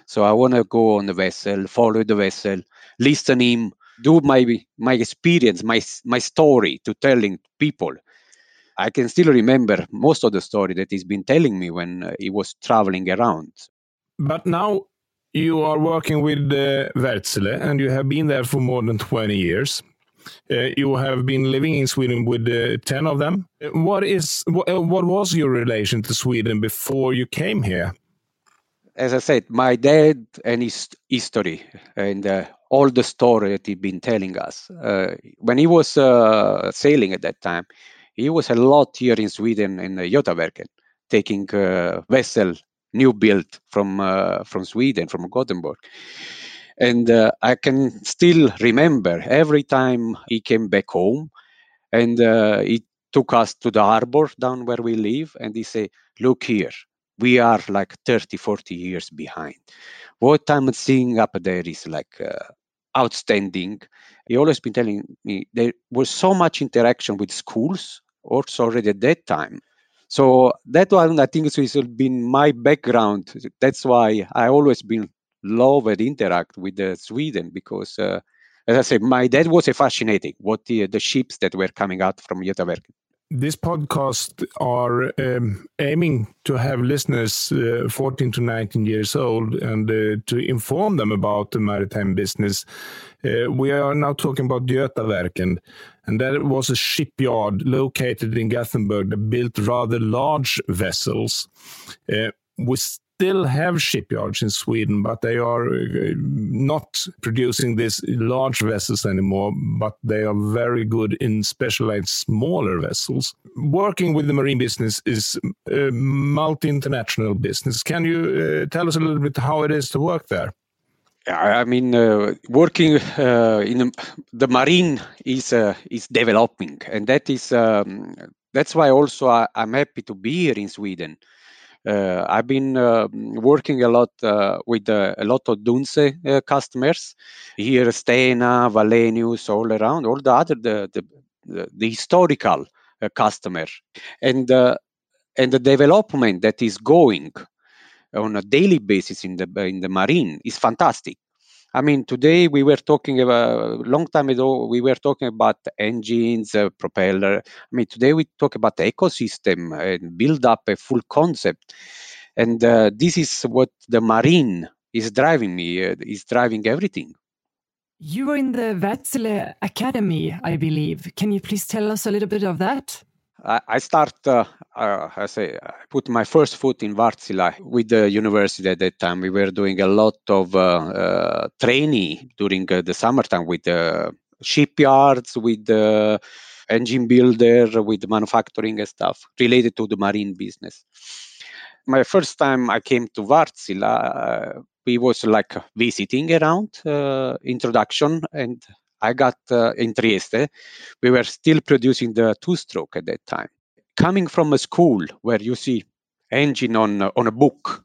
So 0.05 0.23
I 0.23 0.31
want 0.31 0.53
to 0.53 0.63
go 0.63 0.97
on 0.97 1.07
the 1.07 1.13
vessel, 1.13 1.67
follow 1.67 2.03
the 2.03 2.15
vessel, 2.15 2.61
listen 2.99 3.39
him, 3.41 3.73
do 4.03 4.21
my 4.21 4.45
my 4.77 4.93
experience, 4.93 5.63
my 5.63 5.81
my 6.03 6.19
story 6.19 6.81
to 6.85 6.93
telling 6.93 7.39
people. 7.59 7.93
I 8.77 8.89
can 8.89 9.07
still 9.09 9.31
remember 9.31 9.85
most 9.91 10.23
of 10.23 10.31
the 10.31 10.41
story 10.41 10.73
that 10.73 10.87
he's 10.91 11.05
been 11.05 11.23
telling 11.23 11.57
me 11.59 11.71
when 11.71 12.03
uh, 12.03 12.11
he 12.19 12.29
was 12.29 12.55
traveling 12.61 13.09
around. 13.09 13.53
But 14.19 14.45
now 14.45 14.81
you 15.33 15.61
are 15.61 15.79
working 15.79 16.21
with 16.21 16.51
uh, 16.51 16.89
Wärtsilä 16.95 17.61
and 17.61 17.79
you 17.79 17.89
have 17.89 18.09
been 18.09 18.27
there 18.27 18.43
for 18.43 18.61
more 18.61 18.81
than 18.81 18.97
20 18.97 19.35
years. 19.35 19.81
Uh, 20.51 20.69
you 20.77 20.95
have 20.95 21.25
been 21.25 21.51
living 21.51 21.75
in 21.75 21.87
Sweden 21.87 22.25
with 22.25 22.47
uh, 22.47 22.77
10 22.85 23.07
of 23.07 23.19
them. 23.19 23.45
What 23.73 24.03
is 24.03 24.43
what, 24.47 24.69
uh, 24.69 24.81
what 24.81 25.05
was 25.05 25.33
your 25.33 25.49
relation 25.49 26.01
to 26.03 26.13
Sweden 26.13 26.59
before 26.59 27.13
you 27.13 27.25
came 27.25 27.63
here? 27.63 27.93
As 28.97 29.13
I 29.13 29.19
said, 29.19 29.43
my 29.49 29.75
dad 29.75 30.25
and 30.45 30.61
his 30.63 30.87
history 31.09 31.63
and 31.97 32.25
uh, 32.25 32.45
all 32.69 32.89
the 32.89 33.03
story 33.03 33.49
that 33.51 33.67
he'd 33.67 33.81
been 33.81 33.99
telling 33.99 34.37
us. 34.37 34.69
Uh, 34.69 35.15
when 35.37 35.57
he 35.57 35.67
was 35.67 35.97
uh, 35.97 36.71
sailing 36.71 37.11
at 37.13 37.21
that 37.21 37.41
time, 37.41 37.65
he 38.13 38.29
was 38.29 38.49
a 38.49 38.55
lot 38.55 38.95
here 38.97 39.15
in 39.15 39.29
Sweden 39.29 39.79
in 39.79 39.95
Götaverken, 39.97 40.67
taking 41.09 41.49
uh, 41.53 42.01
vessel 42.09 42.53
new 42.93 43.11
built 43.11 43.59
from 43.69 43.99
uh, 43.99 44.43
from 44.45 44.63
Sweden, 44.63 45.09
from 45.09 45.29
Gothenburg. 45.29 45.75
And 46.77 47.09
uh, 47.09 47.31
I 47.41 47.55
can 47.55 48.03
still 48.05 48.49
remember 48.61 49.21
every 49.25 49.63
time 49.63 50.17
he 50.29 50.39
came 50.39 50.69
back 50.69 50.89
home, 50.89 51.31
and 51.91 52.17
he 52.65 52.85
took 53.11 53.33
us 53.33 53.53
to 53.55 53.71
the 53.71 53.83
harbor 53.83 54.29
down 54.39 54.65
where 54.65 54.81
we 54.81 54.95
live, 54.95 55.35
and 55.41 55.53
he 55.53 55.63
said, 55.63 55.89
"Look 56.21 56.45
here, 56.45 56.71
we 57.19 57.39
are 57.39 57.61
like 57.69 57.95
30, 58.05 58.37
40 58.37 58.75
years 58.75 59.09
behind." 59.09 59.55
what 60.19 60.49
I'm 60.49 60.71
seeing 60.73 61.19
up 61.19 61.31
there 61.41 61.61
is 61.65 61.87
like 61.87 62.19
uh, 62.21 62.45
outstanding. 62.97 63.81
He 64.27 64.37
always 64.37 64.59
been 64.59 64.73
telling 64.73 65.03
me 65.23 65.47
there 65.53 65.73
was 65.91 66.09
so 66.09 66.33
much 66.33 66.61
interaction 66.61 67.17
with 67.17 67.31
schools 67.31 68.01
also 68.23 68.65
already 68.65 68.89
at 68.89 69.01
that 69.01 69.25
time. 69.27 69.59
So 70.07 70.53
that 70.67 70.91
one 70.91 71.19
I 71.19 71.25
think 71.25 71.53
has 71.53 71.75
been 71.95 72.23
my 72.23 72.51
background. 72.51 73.33
That's 73.59 73.85
why 73.85 74.27
I 74.33 74.47
always 74.47 74.81
been 74.81 75.09
love 75.43 75.87
and 75.87 76.01
interact 76.01 76.57
with 76.57 76.79
uh, 76.79 76.95
Sweden 76.95 77.51
because, 77.53 77.97
uh, 77.99 78.19
as 78.67 78.77
I 78.77 78.81
said, 78.81 79.01
my 79.01 79.27
dad 79.27 79.47
was 79.47 79.67
fascinating. 79.67 80.33
What 80.39 80.65
the, 80.65 80.87
the 80.87 80.99
ships 80.99 81.37
that 81.39 81.55
were 81.55 81.67
coming 81.67 82.01
out 82.01 82.21
from 82.21 82.41
Götaverken 82.41 82.93
this 83.31 83.55
podcast 83.55 84.45
are 84.61 85.11
um, 85.19 85.67
aiming 85.79 86.33
to 86.43 86.53
have 86.55 86.79
listeners 86.79 87.51
uh, 87.51 87.87
14 87.89 88.31
to 88.33 88.41
19 88.41 88.85
years 88.85 89.15
old 89.15 89.55
and 89.55 89.89
uh, 89.89 90.21
to 90.27 90.37
inform 90.37 90.97
them 90.97 91.11
about 91.11 91.51
the 91.51 91.59
maritime 91.59 92.13
business. 92.13 92.65
Uh, 93.23 93.51
we 93.51 93.71
are 93.71 93.95
now 93.95 94.13
talking 94.13 94.45
about 94.45 94.67
Götaverken, 94.67 95.57
and 96.05 96.21
that 96.21 96.43
was 96.43 96.69
a 96.69 96.75
shipyard 96.75 97.63
located 97.63 98.37
in 98.37 98.49
Gothenburg 98.49 99.09
that 99.09 99.29
built 99.29 99.57
rather 99.57 99.99
large 99.99 100.61
vessels. 100.67 101.47
Uh, 102.11 102.29
we 102.57 102.77
still 103.15 103.45
have 103.45 103.81
shipyards 103.81 104.41
in 104.41 104.49
Sweden, 104.49 105.01
but 105.01 105.21
they 105.21 105.37
are 105.37 105.67
uh, 105.67 106.13
not 106.17 107.07
producing 107.21 107.77
these 107.77 108.01
large 108.07 108.59
vessels 108.59 109.05
anymore, 109.05 109.53
but 109.79 109.93
they 110.03 110.23
are 110.23 110.33
very 110.33 110.83
good 110.83 111.13
in 111.21 111.43
specialized 111.43 112.09
smaller 112.09 112.79
vessels. 112.79 113.33
Working 113.55 114.13
with 114.13 114.27
the 114.27 114.33
marine 114.33 114.57
business 114.57 115.01
is 115.05 115.39
a 115.71 115.91
multi 115.91 116.67
international 116.67 117.35
business. 117.35 117.83
Can 117.83 118.03
you 118.03 118.19
uh, 118.19 118.65
tell 118.69 118.87
us 118.87 118.97
a 118.97 118.99
little 118.99 119.19
bit 119.19 119.37
how 119.37 119.63
it 119.63 119.71
is 119.71 119.89
to 119.89 119.99
work 119.99 120.27
there? 120.27 120.51
I 121.27 121.63
mean, 121.63 121.95
uh, 121.95 122.35
working 122.49 122.99
uh, 123.17 123.63
in 123.65 123.91
the 124.33 124.47
marine 124.47 125.01
is 125.25 125.53
uh, 125.53 125.73
is 125.89 126.07
developing, 126.07 126.81
and 126.91 127.07
that 127.07 127.29
is 127.29 127.51
um, 127.51 128.13
that's 128.53 128.75
why 128.75 128.91
also 128.91 129.27
I, 129.27 129.47
am 129.55 129.73
happy 129.73 130.03
to 130.03 130.13
be 130.13 130.33
here 130.45 130.57
in 130.57 130.69
Sweden 130.69 131.17
uh, 131.21 131.34
Uh, 131.85 132.25
I've 132.27 132.47
been 132.47 132.77
uh, 132.77 133.07
working 133.11 133.83
a 133.83 133.89
lot 133.89 134.09
uh, 134.23 134.57
with 134.65 134.89
uh, 134.89 135.13
a 135.17 135.23
lot 135.23 135.41
of 135.47 135.59
Dunse 135.59 136.17
uh, 136.25 136.41
customers 136.41 137.15
here, 137.57 137.85
Stena, 137.91 138.71
Wallenius, 138.71 139.49
all 139.49 139.71
around, 139.71 140.05
all 140.05 140.19
the 140.19 140.33
other 140.33 140.55
the 140.55 140.89
the, 141.45 141.67
the 141.75 141.89
historical 141.89 142.65
customer, 143.13 143.67
and 144.21 144.49
and 145.37 145.51
the 145.51 145.59
development 145.59 146.41
that 146.41 146.61
is 146.61 146.77
going 146.77 147.31
on 148.15 148.35
a 148.35 148.41
daily 148.41 148.79
basis 148.79 149.23
in 149.23 149.35
the 149.35 149.47
in 149.67 149.81
the 149.81 149.89
marine 149.89 150.39
is 150.43 150.57
fantastic. 150.57 151.17
I 151.75 151.81
mean, 151.81 152.05
today 152.05 152.47
we 152.47 152.63
were 152.63 152.77
talking 152.77 153.19
about 153.19 153.59
a 153.59 153.89
long 153.89 154.07
time 154.07 154.29
ago. 154.29 154.65
We 154.65 154.79
were 154.79 154.95
talking 154.95 155.27
about 155.27 155.57
engines, 155.77 156.55
uh, 156.55 156.69
propeller. 156.69 157.39
I 157.39 157.75
mean, 157.75 157.85
today 157.85 158.13
we 158.13 158.29
talk 158.39 158.55
about 158.55 158.77
the 158.77 158.89
ecosystem 158.89 159.77
and 159.77 160.17
build 160.17 160.45
up 160.45 160.61
a 160.69 160.77
full 160.77 161.01
concept. 161.09 161.73
And 162.37 162.63
uh, 162.63 162.91
this 162.95 163.17
is 163.17 163.41
what 163.41 163.71
the 163.89 163.99
marine 163.99 164.69
is 164.93 165.11
driving 165.11 165.53
me. 165.53 165.83
Uh, 165.83 165.95
is 165.99 166.23
driving 166.23 166.65
everything. 166.65 167.13
You 167.99 168.27
were 168.27 168.37
in 168.37 168.53
the 168.53 168.73
Wärtsilä 168.79 169.55
Academy, 169.61 170.39
I 170.45 170.55
believe. 170.55 171.11
Can 171.17 171.33
you 171.33 171.41
please 171.41 171.67
tell 171.67 171.91
us 171.91 172.07
a 172.07 172.11
little 172.11 172.29
bit 172.29 172.43
of 172.43 172.57
that? 172.59 173.03
I, 173.45 173.79
start, 173.79 174.13
uh, 174.25 174.43
uh, 174.75 175.09
I 175.15 175.27
say, 175.27 175.57
I 175.61 175.85
put 175.89 176.09
my 176.09 176.23
first 176.23 176.57
foot 176.57 176.81
in 176.83 176.95
Wärtsilä 176.95 177.53
with 177.59 177.89
the 177.89 178.09
university 178.09 178.69
at 178.69 178.79
that 178.79 178.97
time. 178.99 179.21
We 179.21 179.29
were 179.29 179.51
doing 179.51 179.81
a 179.81 179.87
lot 179.87 180.29
of 180.29 180.55
uh, 180.55 180.59
uh 180.59 181.47
training 181.59 182.31
during 182.37 182.65
uh, 182.71 182.81
the 182.81 182.93
summertime 182.93 183.45
with 183.45 183.63
the 183.63 184.11
shipyards, 184.41 185.37
with 185.37 185.65
the 185.65 186.19
engine 186.69 187.07
builder, 187.07 187.83
with 187.83 188.07
manufacturing 188.09 188.79
and 188.79 188.89
stuff 188.89 189.21
related 189.39 189.75
to 189.75 189.87
the 189.87 189.97
marine 189.97 190.33
business. 190.33 190.83
My 191.87 192.03
first 192.03 192.39
time 192.39 192.71
I 192.71 192.79
came 192.79 193.07
to 193.13 193.21
Wärtsilä, 193.21 194.63
we 194.87 194.97
was 194.97 195.23
like 195.23 195.55
visiting 195.77 196.31
around 196.31 196.69
introduction 197.43 198.21
and 198.33 198.61
I 199.01 199.13
got 199.13 199.37
uh, 199.51 199.73
in 199.73 199.93
Trieste. 199.93 200.47
We 201.03 201.11
were 201.11 201.23
still 201.23 201.61
producing 201.61 202.13
the 202.13 202.35
two-stroke 202.41 202.95
at 202.97 203.05
that 203.05 203.25
time. 203.25 203.49
Coming 203.97 204.27
from 204.27 204.53
a 204.53 204.57
school 204.57 205.05
where 205.21 205.41
you 205.41 205.55
see 205.55 205.83
engine 206.31 206.75
on 206.75 207.01
on 207.01 207.27
a 207.27 207.31
book 207.31 207.83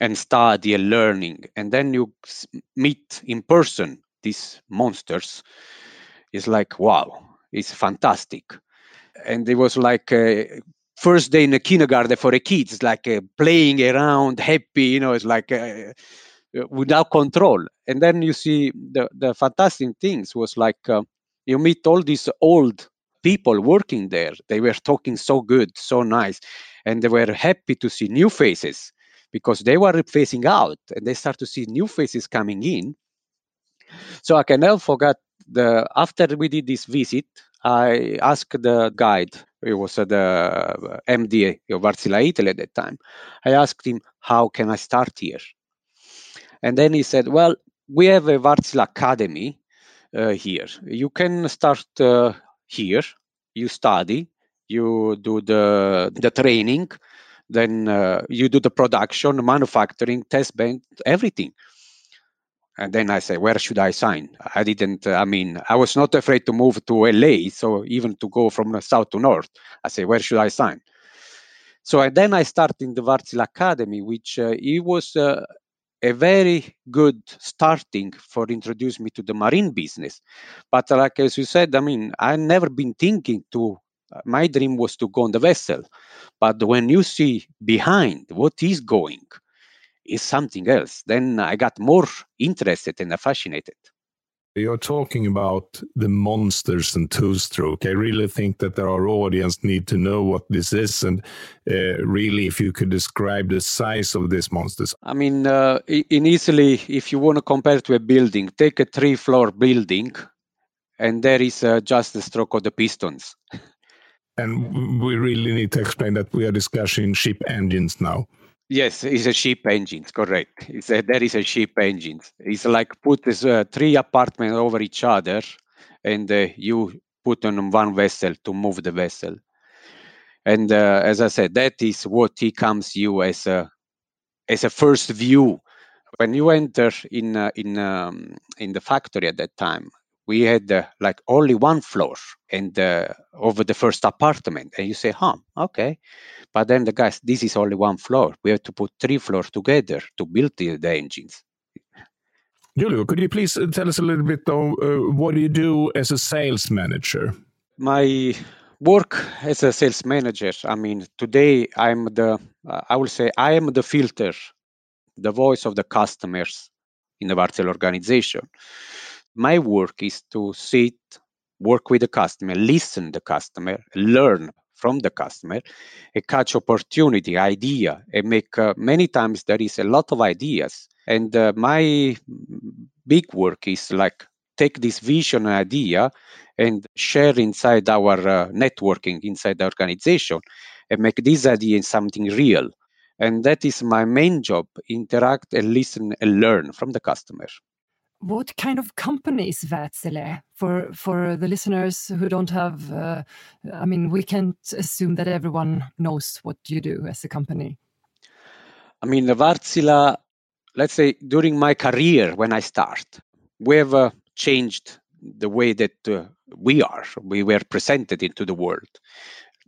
and 0.00 0.16
study 0.16 0.74
and 0.74 0.90
learning, 0.90 1.44
and 1.56 1.72
then 1.72 1.94
you 1.94 2.12
meet 2.76 3.22
in 3.24 3.42
person 3.42 4.02
these 4.22 4.60
monsters, 4.68 5.42
is 6.32 6.46
like 6.48 6.78
wow, 6.78 7.24
it's 7.52 7.72
fantastic. 7.72 8.44
And 9.26 9.48
it 9.48 9.56
was 9.56 9.76
like 9.76 10.12
a 10.12 10.60
first 10.96 11.32
day 11.32 11.44
in 11.44 11.50
the 11.50 11.60
kindergarten 11.60 12.16
for 12.16 12.34
a 12.34 12.40
kid. 12.40 12.72
It's 12.72 12.82
like 12.82 13.06
uh, 13.08 13.20
playing 13.36 13.82
around, 13.82 14.40
happy. 14.40 14.84
You 14.84 15.00
know, 15.00 15.12
it's 15.12 15.24
like. 15.24 15.52
Uh, 15.52 15.56
uh, 15.56 15.92
without 16.70 17.10
control. 17.10 17.64
And 17.86 18.02
then 18.02 18.22
you 18.22 18.32
see 18.32 18.72
the, 18.72 19.08
the 19.12 19.34
fantastic 19.34 19.90
things 20.00 20.34
was 20.34 20.56
like 20.56 20.88
uh, 20.88 21.02
you 21.46 21.58
meet 21.58 21.86
all 21.86 22.02
these 22.02 22.28
old 22.40 22.88
people 23.22 23.60
working 23.60 24.08
there. 24.08 24.32
They 24.48 24.60
were 24.60 24.74
talking 24.74 25.16
so 25.16 25.40
good, 25.40 25.76
so 25.76 26.02
nice, 26.02 26.40
and 26.84 27.02
they 27.02 27.08
were 27.08 27.32
happy 27.32 27.74
to 27.76 27.88
see 27.88 28.08
new 28.08 28.28
faces 28.28 28.92
because 29.32 29.60
they 29.60 29.78
were 29.78 30.02
facing 30.06 30.46
out 30.46 30.78
and 30.94 31.06
they 31.06 31.14
start 31.14 31.38
to 31.38 31.46
see 31.46 31.64
new 31.66 31.86
faces 31.86 32.26
coming 32.26 32.62
in. 32.62 32.94
So 34.22 34.36
I 34.36 34.42
can 34.42 34.60
never 34.60 34.78
forget 34.78 35.16
the 35.48 35.86
after 35.96 36.26
we 36.36 36.48
did 36.48 36.66
this 36.66 36.84
visit, 36.84 37.26
I 37.64 38.18
asked 38.20 38.62
the 38.62 38.92
guide, 38.94 39.36
it 39.62 39.74
was 39.74 39.98
uh, 39.98 40.04
the 40.04 41.00
MD 41.08 41.60
of 41.70 41.82
Wärtsilä 41.82 42.20
Italy 42.28 42.50
at 42.50 42.56
that 42.56 42.74
time. 42.74 42.98
I 43.44 43.52
asked 43.52 43.86
him, 43.86 44.00
how 44.20 44.48
can 44.48 44.70
I 44.70 44.76
start 44.76 45.18
here? 45.18 45.40
And 46.62 46.78
then 46.78 46.92
he 46.92 47.02
said, 47.02 47.28
well, 47.28 47.56
we 47.88 48.06
have 48.06 48.28
a 48.28 48.38
Wärtsilä 48.38 48.82
Academy 48.82 49.58
uh, 50.16 50.28
here. 50.28 50.68
You 50.86 51.10
can 51.10 51.48
start 51.48 51.86
uh, 52.00 52.32
here. 52.66 53.02
You 53.54 53.68
study. 53.68 54.28
You 54.68 55.16
do 55.16 55.40
the 55.40 56.10
the 56.14 56.30
training. 56.30 56.88
Then 57.50 57.88
uh, 57.88 58.22
you 58.30 58.48
do 58.48 58.60
the 58.60 58.70
production, 58.70 59.44
manufacturing, 59.44 60.24
test 60.30 60.56
bed, 60.56 60.80
everything. 61.04 61.52
And 62.78 62.92
then 62.92 63.10
I 63.10 63.18
say, 63.18 63.36
where 63.36 63.58
should 63.58 63.78
I 63.78 63.90
sign? 63.90 64.30
I 64.54 64.62
didn't. 64.64 65.06
I 65.06 65.26
mean, 65.26 65.60
I 65.68 65.76
was 65.76 65.94
not 65.94 66.14
afraid 66.14 66.46
to 66.46 66.52
move 66.52 66.84
to 66.86 66.94
LA. 67.12 67.50
So 67.50 67.84
even 67.86 68.16
to 68.16 68.28
go 68.30 68.48
from 68.48 68.80
south 68.80 69.10
to 69.10 69.18
north, 69.18 69.50
I 69.84 69.88
say, 69.88 70.06
where 70.06 70.20
should 70.20 70.38
I 70.38 70.48
sign? 70.48 70.80
So 71.82 72.00
and 72.00 72.14
then 72.14 72.32
I 72.32 72.44
started 72.44 72.80
in 72.80 72.94
the 72.94 73.02
Wärtsilä 73.02 73.42
Academy, 73.42 74.00
which 74.00 74.38
uh, 74.38 74.54
it 74.56 74.82
was 74.84 75.14
uh, 75.16 75.44
a 76.02 76.12
very 76.12 76.74
good 76.90 77.20
starting 77.26 78.12
for 78.12 78.46
introduce 78.48 78.98
me 79.00 79.10
to 79.10 79.22
the 79.22 79.34
marine 79.34 79.70
business. 79.70 80.20
But 80.70 80.90
like 80.90 81.18
as 81.20 81.38
you 81.38 81.44
said, 81.44 81.74
I 81.74 81.80
mean, 81.80 82.12
I 82.18 82.36
never 82.36 82.68
been 82.70 82.94
thinking 82.94 83.44
to. 83.52 83.78
Uh, 84.14 84.20
my 84.26 84.46
dream 84.46 84.76
was 84.76 84.94
to 84.96 85.08
go 85.08 85.22
on 85.22 85.32
the 85.32 85.38
vessel, 85.38 85.82
but 86.40 86.62
when 86.62 86.88
you 86.90 87.02
see 87.02 87.46
behind 87.64 88.26
what 88.30 88.62
is 88.62 88.80
going, 88.80 89.22
is 90.04 90.22
something 90.22 90.68
else. 90.68 91.02
Then 91.06 91.40
I 91.40 91.56
got 91.56 91.78
more 91.78 92.06
interested 92.38 93.00
and 93.00 93.18
fascinated. 93.20 93.76
You're 94.54 94.76
talking 94.76 95.26
about 95.26 95.82
the 95.96 96.08
monsters 96.08 96.94
and 96.94 97.10
two-stroke. 97.10 97.86
I 97.86 97.90
really 97.90 98.28
think 98.28 98.58
that 98.58 98.78
our 98.78 99.08
audience 99.08 99.64
need 99.64 99.86
to 99.86 99.96
know 99.96 100.22
what 100.22 100.42
this 100.50 100.74
is, 100.74 101.02
and 101.02 101.24
uh, 101.70 102.04
really, 102.04 102.46
if 102.46 102.60
you 102.60 102.70
could 102.70 102.90
describe 102.90 103.48
the 103.48 103.62
size 103.62 104.14
of 104.14 104.28
these 104.28 104.52
monsters. 104.52 104.94
I 105.02 105.14
mean, 105.14 105.46
uh, 105.46 105.78
in 105.86 106.26
Italy, 106.26 106.82
if 106.86 107.12
you 107.12 107.18
want 107.18 107.38
to 107.38 107.42
compare 107.42 107.80
to 107.80 107.94
a 107.94 107.98
building, 107.98 108.50
take 108.58 108.78
a 108.78 108.84
three-floor 108.84 109.52
building, 109.52 110.12
and 110.98 111.22
there 111.22 111.40
is 111.40 111.64
uh, 111.64 111.80
just 111.80 112.12
the 112.12 112.20
stroke 112.20 112.52
of 112.52 112.62
the 112.62 112.70
pistons. 112.70 113.34
And 114.36 115.00
we 115.02 115.16
really 115.16 115.54
need 115.54 115.72
to 115.72 115.80
explain 115.80 116.12
that 116.14 116.32
we 116.34 116.44
are 116.44 116.52
discussing 116.52 117.14
ship 117.14 117.42
engines 117.48 118.02
now. 118.02 118.26
Yes, 118.72 119.04
it's 119.04 119.26
a 119.26 119.34
ship 119.34 119.66
engine. 119.66 120.02
Correct. 120.04 120.70
It's 120.70 120.88
a, 120.88 121.02
there 121.02 121.22
is 121.22 121.34
a 121.34 121.42
ship 121.42 121.72
engine. 121.78 122.20
It's 122.38 122.64
like 122.64 122.90
put 123.02 123.22
this, 123.22 123.44
uh, 123.44 123.64
three 123.70 123.96
apartments 123.96 124.56
over 124.56 124.80
each 124.80 125.04
other, 125.04 125.42
and 126.02 126.32
uh, 126.32 126.46
you 126.56 126.98
put 127.22 127.44
on 127.44 127.70
one 127.70 127.94
vessel 127.94 128.32
to 128.44 128.54
move 128.54 128.82
the 128.82 128.90
vessel. 128.90 129.36
And 130.46 130.72
uh, 130.72 131.02
as 131.04 131.20
I 131.20 131.28
said, 131.28 131.52
that 131.54 131.82
is 131.82 132.04
what 132.04 132.32
he 132.38 132.50
comes 132.50 132.96
you 132.96 133.22
as 133.22 133.46
a 133.46 133.70
as 134.48 134.64
a 134.64 134.70
first 134.70 135.10
view 135.10 135.60
when 136.16 136.32
you 136.32 136.48
enter 136.48 136.90
in 137.10 137.36
uh, 137.36 137.50
in 137.54 137.78
um, 137.78 138.36
in 138.56 138.72
the 138.72 138.80
factory 138.80 139.28
at 139.28 139.36
that 139.36 139.54
time. 139.58 139.90
We 140.26 140.42
had 140.42 140.70
uh, 140.70 140.84
like 141.00 141.20
only 141.26 141.54
one 141.54 141.80
floor 141.80 142.14
and 142.50 142.78
uh, 142.78 143.08
over 143.34 143.64
the 143.64 143.74
first 143.74 144.04
apartment, 144.04 144.74
and 144.78 144.86
you 144.86 144.94
say, 144.94 145.10
"Huh, 145.10 145.36
okay." 145.56 145.98
But 146.54 146.68
then 146.68 146.84
the 146.84 146.92
guys, 146.92 147.20
this 147.24 147.42
is 147.42 147.56
only 147.56 147.76
one 147.76 147.96
floor. 147.96 148.34
We 148.44 148.50
have 148.50 148.62
to 148.62 148.72
put 148.72 148.90
three 149.00 149.18
floors 149.18 149.50
together 149.50 150.00
to 150.16 150.26
build 150.26 150.52
the, 150.56 150.76
the 150.76 150.90
engines. 150.90 151.42
Giulio, 152.78 153.04
could 153.04 153.20
you 153.20 153.28
please 153.28 153.56
uh, 153.56 153.66
tell 153.66 153.88
us 153.88 153.98
a 153.98 154.02
little 154.02 154.24
bit 154.24 154.48
of 154.48 154.72
uh, 154.82 155.12
what 155.12 155.34
do 155.34 155.40
you 155.40 155.48
do 155.48 155.90
as 155.94 156.10
a 156.10 156.18
sales 156.18 156.70
manager? 156.70 157.34
My 157.78 158.34
work 158.80 159.22
as 159.42 159.62
a 159.62 159.72
sales 159.72 160.04
manager, 160.04 160.52
I 160.64 160.74
mean, 160.74 161.06
today 161.18 161.68
I'm 161.76 162.06
the, 162.14 162.38
uh, 162.66 162.80
I 162.88 162.96
will 162.96 163.08
say, 163.08 163.30
I 163.36 163.52
am 163.52 163.72
the 163.72 163.82
filter, 163.82 164.32
the 165.18 165.32
voice 165.32 165.66
of 165.66 165.74
the 165.74 165.84
customers 165.84 166.70
in 167.20 167.28
the 167.28 167.34
Wärtsilä 167.34 167.68
organization. 167.68 168.48
My 169.34 169.58
work 169.58 170.02
is 170.02 170.22
to 170.32 170.52
sit, 170.54 170.94
work 171.60 171.90
with 171.90 172.00
the 172.00 172.08
customer, 172.08 172.54
listen 172.54 173.12
the 173.12 173.20
customer, 173.20 173.82
learn 173.94 174.50
from 174.74 174.98
the 174.98 175.10
customer, 175.10 175.60
a 176.14 176.20
catch 176.20 176.56
opportunity, 176.56 177.38
idea, 177.38 178.02
and 178.12 178.28
make 178.28 178.58
uh, 178.58 178.74
many 178.76 179.08
times 179.08 179.44
there 179.44 179.60
is 179.60 179.78
a 179.78 179.84
lot 179.84 180.10
of 180.12 180.20
ideas. 180.20 180.88
And 181.06 181.34
uh, 181.36 181.52
my 181.56 182.16
big 183.06 183.32
work 183.32 183.68
is 183.68 183.92
like 183.92 184.24
take 184.56 184.80
this 184.80 184.98
vision 184.98 185.46
idea 185.46 186.10
and 186.58 186.86
share 186.94 187.38
inside 187.38 187.88
our 187.88 188.18
uh, 188.28 188.48
networking 188.48 189.20
inside 189.22 189.58
the 189.58 189.64
organization 189.64 190.40
and 190.90 191.00
make 191.00 191.16
this 191.24 191.46
idea 191.46 191.82
something 191.82 192.26
real 192.26 192.68
and 193.18 193.44
that 193.44 193.64
is 193.64 193.82
my 193.82 194.04
main 194.04 194.42
job 194.42 194.66
interact 194.88 195.54
and 195.54 195.72
listen 195.72 196.14
and 196.20 196.40
learn 196.40 196.72
from 196.72 196.90
the 196.90 197.00
customer 197.00 197.46
what 198.22 198.56
kind 198.56 198.78
of 198.78 198.94
company 198.96 199.48
is 199.48 199.64
Wärtsilä 199.70 200.42
for 200.54 200.88
for 200.94 201.36
the 201.36 201.48
listeners 201.48 202.08
who 202.08 202.28
don't 202.28 202.50
have? 202.50 202.92
Uh, 202.92 203.22
I 203.82 203.86
mean, 203.86 204.10
we 204.10 204.22
can't 204.22 204.72
assume 204.78 205.16
that 205.16 205.28
everyone 205.28 205.84
knows 205.98 206.40
what 206.44 206.56
you 206.68 206.80
do 206.80 207.06
as 207.08 207.24
a 207.24 207.28
company. 207.28 207.76
I 209.02 209.06
mean, 209.06 209.26
Wärtsilä. 209.26 210.16
Let's 210.74 210.94
say 210.94 211.14
during 211.28 211.58
my 211.58 211.74
career 211.74 212.34
when 212.34 212.52
I 212.52 212.60
start, 212.60 213.20
we 213.58 213.76
have 213.76 213.92
uh, 213.94 214.10
changed 214.34 214.98
the 215.40 215.48
way 215.48 215.74
that 215.74 216.08
uh, 216.08 216.24
we 216.56 216.82
are. 216.82 217.04
We 217.22 217.42
were 217.42 217.60
presented 217.68 218.22
into 218.22 218.46
the 218.46 218.54
world, 218.54 218.88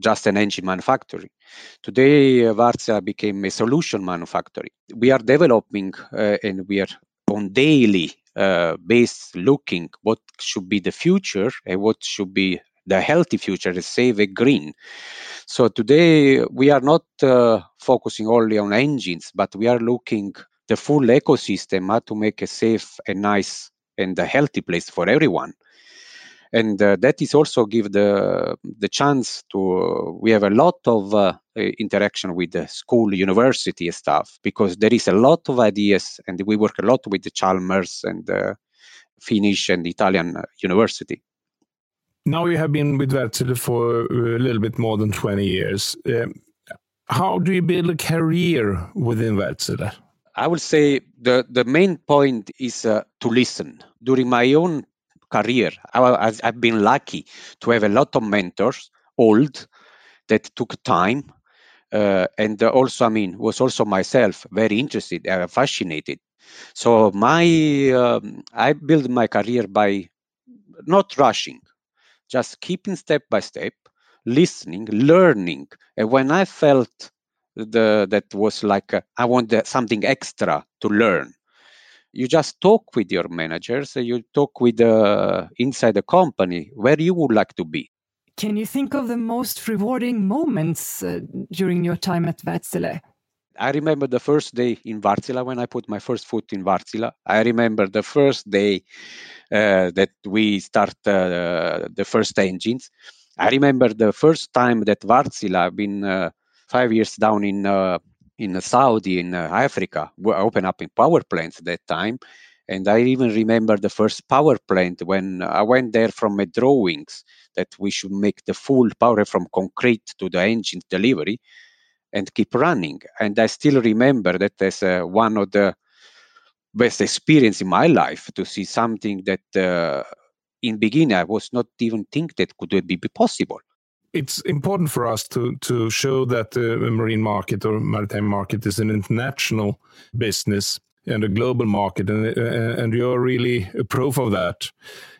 just 0.00 0.26
an 0.26 0.36
engine 0.38 0.64
manufacturing. 0.64 1.30
Today, 1.82 2.46
uh, 2.46 2.54
Wärtsilä 2.54 3.02
became 3.02 3.48
a 3.48 3.50
solution 3.50 4.04
manufacturing. 4.04 4.72
We 4.94 5.12
are 5.12 5.22
developing 5.26 5.92
uh, 6.12 6.38
and 6.42 6.68
we 6.68 6.80
are 6.80 6.96
on 7.30 7.52
daily 7.54 8.23
uh, 8.36 8.76
based 8.86 9.36
looking 9.36 9.88
what 10.02 10.18
should 10.40 10.68
be 10.68 10.80
the 10.80 10.92
future 10.92 11.50
and 11.66 11.80
what 11.80 12.02
should 12.02 12.32
be 12.34 12.60
the 12.86 13.00
healthy 13.00 13.36
future, 13.36 13.72
the 13.72 13.82
save 13.82 14.20
a 14.20 14.26
green. 14.26 14.72
So 15.46 15.68
today 15.68 16.44
we 16.44 16.70
are 16.70 16.80
not 16.80 17.04
uh, 17.22 17.60
focusing 17.80 18.28
only 18.28 18.58
on 18.58 18.72
engines, 18.72 19.32
but 19.34 19.54
we 19.56 19.66
are 19.68 19.78
looking 19.78 20.34
the 20.68 20.76
full 20.76 21.00
ecosystem, 21.00 21.90
how 21.90 22.00
to 22.00 22.14
make 22.14 22.42
a 22.42 22.46
safe 22.46 22.98
and 23.06 23.22
nice 23.22 23.70
and 23.98 24.18
a 24.18 24.24
healthy 24.24 24.60
place 24.60 24.90
for 24.90 25.08
everyone. 25.08 25.52
And 26.52 26.80
uh, 26.80 26.96
that 27.00 27.20
is 27.20 27.34
also 27.34 27.66
give 27.66 27.92
the 27.92 28.56
the 28.78 28.88
chance 28.88 29.42
to. 29.50 30.18
We 30.20 30.30
have 30.30 30.44
a 30.44 30.50
lot 30.50 30.76
of 30.86 31.12
uh, 31.14 31.34
interaction 31.56 32.34
with 32.34 32.52
the 32.52 32.66
school, 32.66 33.14
university 33.14 33.90
stuff 33.90 34.38
because 34.42 34.76
there 34.76 34.92
is 34.92 35.08
a 35.08 35.12
lot 35.12 35.48
of 35.48 35.60
ideas, 35.60 36.20
and 36.26 36.40
we 36.46 36.56
work 36.56 36.78
a 36.78 36.86
lot 36.86 37.00
with 37.06 37.22
the 37.22 37.30
Chalmers 37.30 38.00
and 38.04 38.28
uh, 38.30 38.54
Finnish 39.20 39.68
and 39.68 39.86
Italian 39.86 40.36
university. 40.62 41.22
Now 42.26 42.46
you 42.46 42.56
have 42.56 42.72
been 42.72 42.98
with 42.98 43.12
Wärtsilä 43.12 43.56
for 43.56 44.06
a 44.10 44.38
little 44.38 44.60
bit 44.60 44.78
more 44.78 44.96
than 44.96 45.12
20 45.12 45.44
years. 45.44 45.96
Um, 46.06 46.34
how 47.06 47.38
do 47.38 47.52
you 47.52 47.62
build 47.62 47.90
a 47.90 47.96
career 47.96 48.78
within 48.94 49.36
Wärtsilä? 49.36 49.92
I 50.36 50.46
would 50.46 50.60
say 50.60 51.00
the, 51.22 51.44
the 51.48 51.64
main 51.64 51.98
point 51.98 52.50
is 52.58 52.84
uh, 52.84 53.02
to 53.20 53.28
listen. 53.28 53.78
During 54.02 54.28
my 54.28 54.54
own 54.54 54.84
career, 55.30 55.70
I, 55.92 56.32
have 56.42 56.60
been 56.60 56.82
lucky 56.82 57.26
to 57.60 57.70
have 57.70 57.84
a 57.84 57.88
lot 57.88 58.16
of 58.16 58.22
mentors, 58.22 58.90
old, 59.16 59.66
that 60.28 60.50
took 60.56 60.82
time. 60.82 61.22
Uh, 61.94 62.26
and 62.38 62.62
also, 62.64 63.06
I 63.06 63.10
mean, 63.10 63.38
was 63.38 63.60
also 63.62 63.86
myself 63.86 64.46
very 64.52 64.80
interested, 64.80 65.26
uh, 65.28 65.46
fascinated. 65.48 66.20
So 66.74 67.12
my, 67.12 67.44
um, 67.92 68.42
I 68.52 68.74
built 68.74 69.08
my 69.08 69.28
career 69.28 69.66
by 69.68 70.08
not 70.86 71.16
rushing, 71.18 71.60
just 72.30 72.60
keeping 72.60 72.96
step 72.96 73.22
by 73.30 73.40
step, 73.40 73.74
listening, 74.26 74.86
learning. 74.92 75.68
And 75.96 76.10
when 76.10 76.30
I 76.30 76.44
felt 76.46 77.10
the 77.56 78.06
that 78.10 78.34
was 78.34 78.64
like 78.64 78.94
uh, 78.94 79.02
I 79.18 79.26
want 79.26 79.52
something 79.66 80.04
extra 80.04 80.64
to 80.82 80.88
learn, 80.88 81.34
you 82.12 82.28
just 82.28 82.60
talk 82.60 82.96
with 82.96 83.12
your 83.12 83.28
managers. 83.28 83.96
You 83.96 84.22
talk 84.34 84.60
with 84.60 84.80
uh, 84.80 85.48
inside 85.58 85.94
the 85.94 86.02
company 86.02 86.70
where 86.74 87.00
you 87.00 87.14
would 87.14 87.32
like 87.32 87.54
to 87.56 87.64
be. 87.64 87.90
Can 88.40 88.56
you 88.56 88.66
think 88.66 88.94
of 88.94 89.08
the 89.08 89.16
most 89.16 89.68
rewarding 89.68 90.26
moments 90.26 91.02
uh, 91.02 91.20
during 91.50 91.84
your 91.84 91.96
time 91.96 92.28
at 92.28 92.42
Wärtsilä? 92.46 93.00
I 93.60 93.70
remember 93.70 94.08
the 94.08 94.18
first 94.18 94.56
day 94.56 94.76
in 94.84 95.00
Wärtsilä 95.00 95.44
when 95.44 95.60
I 95.60 95.66
put 95.66 95.88
my 95.88 96.00
first 96.00 96.26
foot 96.26 96.52
in 96.52 96.64
Wärtsilä. 96.64 97.12
I 97.28 97.42
remember 97.44 97.88
the 97.88 98.02
first 98.02 98.46
day 98.52 98.80
uh, 99.52 99.92
that 99.94 100.10
we 100.26 100.58
start 100.60 100.96
uh, 101.06 101.86
the 101.94 102.04
first 102.04 102.38
engines. 102.38 102.90
I 103.38 103.50
remember 103.50 103.94
the 103.94 104.12
first 104.12 104.52
time 104.52 104.84
that 104.84 105.04
Wärtsilä, 105.04 105.68
I've 105.68 105.76
been 105.76 106.04
uh, 106.04 106.30
five 106.72 106.92
years 106.92 107.16
down 107.20 107.44
in 107.44 107.66
uh, 107.66 107.98
in 108.38 108.56
Saudi 108.60 109.20
in 109.20 109.34
uh, 109.34 109.48
Africa, 109.52 110.10
we 110.18 110.34
opened 110.34 110.66
up 110.66 110.82
in 110.82 110.88
power 110.96 111.22
plants 111.30 111.60
that 111.64 111.80
time. 111.86 112.18
And 112.68 112.88
I 112.88 113.02
even 113.02 113.30
remember 113.30 113.76
the 113.76 113.90
first 113.90 114.26
power 114.28 114.56
plant 114.68 115.02
when 115.02 115.42
I 115.42 115.62
went 115.62 115.92
there 115.92 116.08
from 116.08 116.36
my 116.36 116.46
drawings 116.46 117.24
that 117.56 117.68
we 117.78 117.90
should 117.90 118.12
make 118.12 118.44
the 118.46 118.54
full 118.54 118.88
power 118.98 119.24
from 119.24 119.46
concrete 119.54 120.14
to 120.18 120.30
the 120.30 120.42
engine 120.42 120.80
delivery 120.88 121.40
and 122.12 122.32
keep 122.34 122.54
running. 122.54 123.00
And 123.20 123.38
I 123.38 123.46
still 123.46 123.82
remember 123.82 124.38
that 124.38 124.60
as 124.60 124.82
uh, 124.82 125.02
one 125.02 125.36
of 125.36 125.50
the 125.50 125.74
best 126.74 127.00
experience 127.00 127.60
in 127.60 127.68
my 127.68 127.86
life 127.86 128.30
to 128.34 128.44
see 128.44 128.64
something 128.64 129.24
that 129.24 129.56
uh, 129.56 130.02
in 130.62 130.78
beginning 130.78 131.14
I 131.14 131.24
was 131.24 131.50
not 131.52 131.66
even 131.78 132.06
think 132.10 132.36
that 132.36 132.56
could 132.56 132.86
be 132.86 132.96
possible. 132.96 133.60
It's 134.12 134.40
important 134.42 134.90
for 134.90 135.06
us 135.06 135.28
to 135.28 135.56
to 135.56 135.90
show 135.90 136.24
that 136.26 136.52
the 136.52 136.76
marine 136.90 137.20
market 137.20 137.64
or 137.64 137.80
maritime 137.80 138.26
market 138.26 138.64
is 138.66 138.78
an 138.78 138.90
international 138.90 139.80
business 140.16 140.80
and 141.06 141.24
a 141.24 141.28
global 141.28 141.66
market, 141.66 142.10
and 142.10 142.26
uh, 142.36 142.82
and 142.82 142.92
you're 142.92 143.20
really 143.20 143.68
a 143.78 143.84
proof 143.84 144.18
of 144.18 144.30
that. 144.32 144.70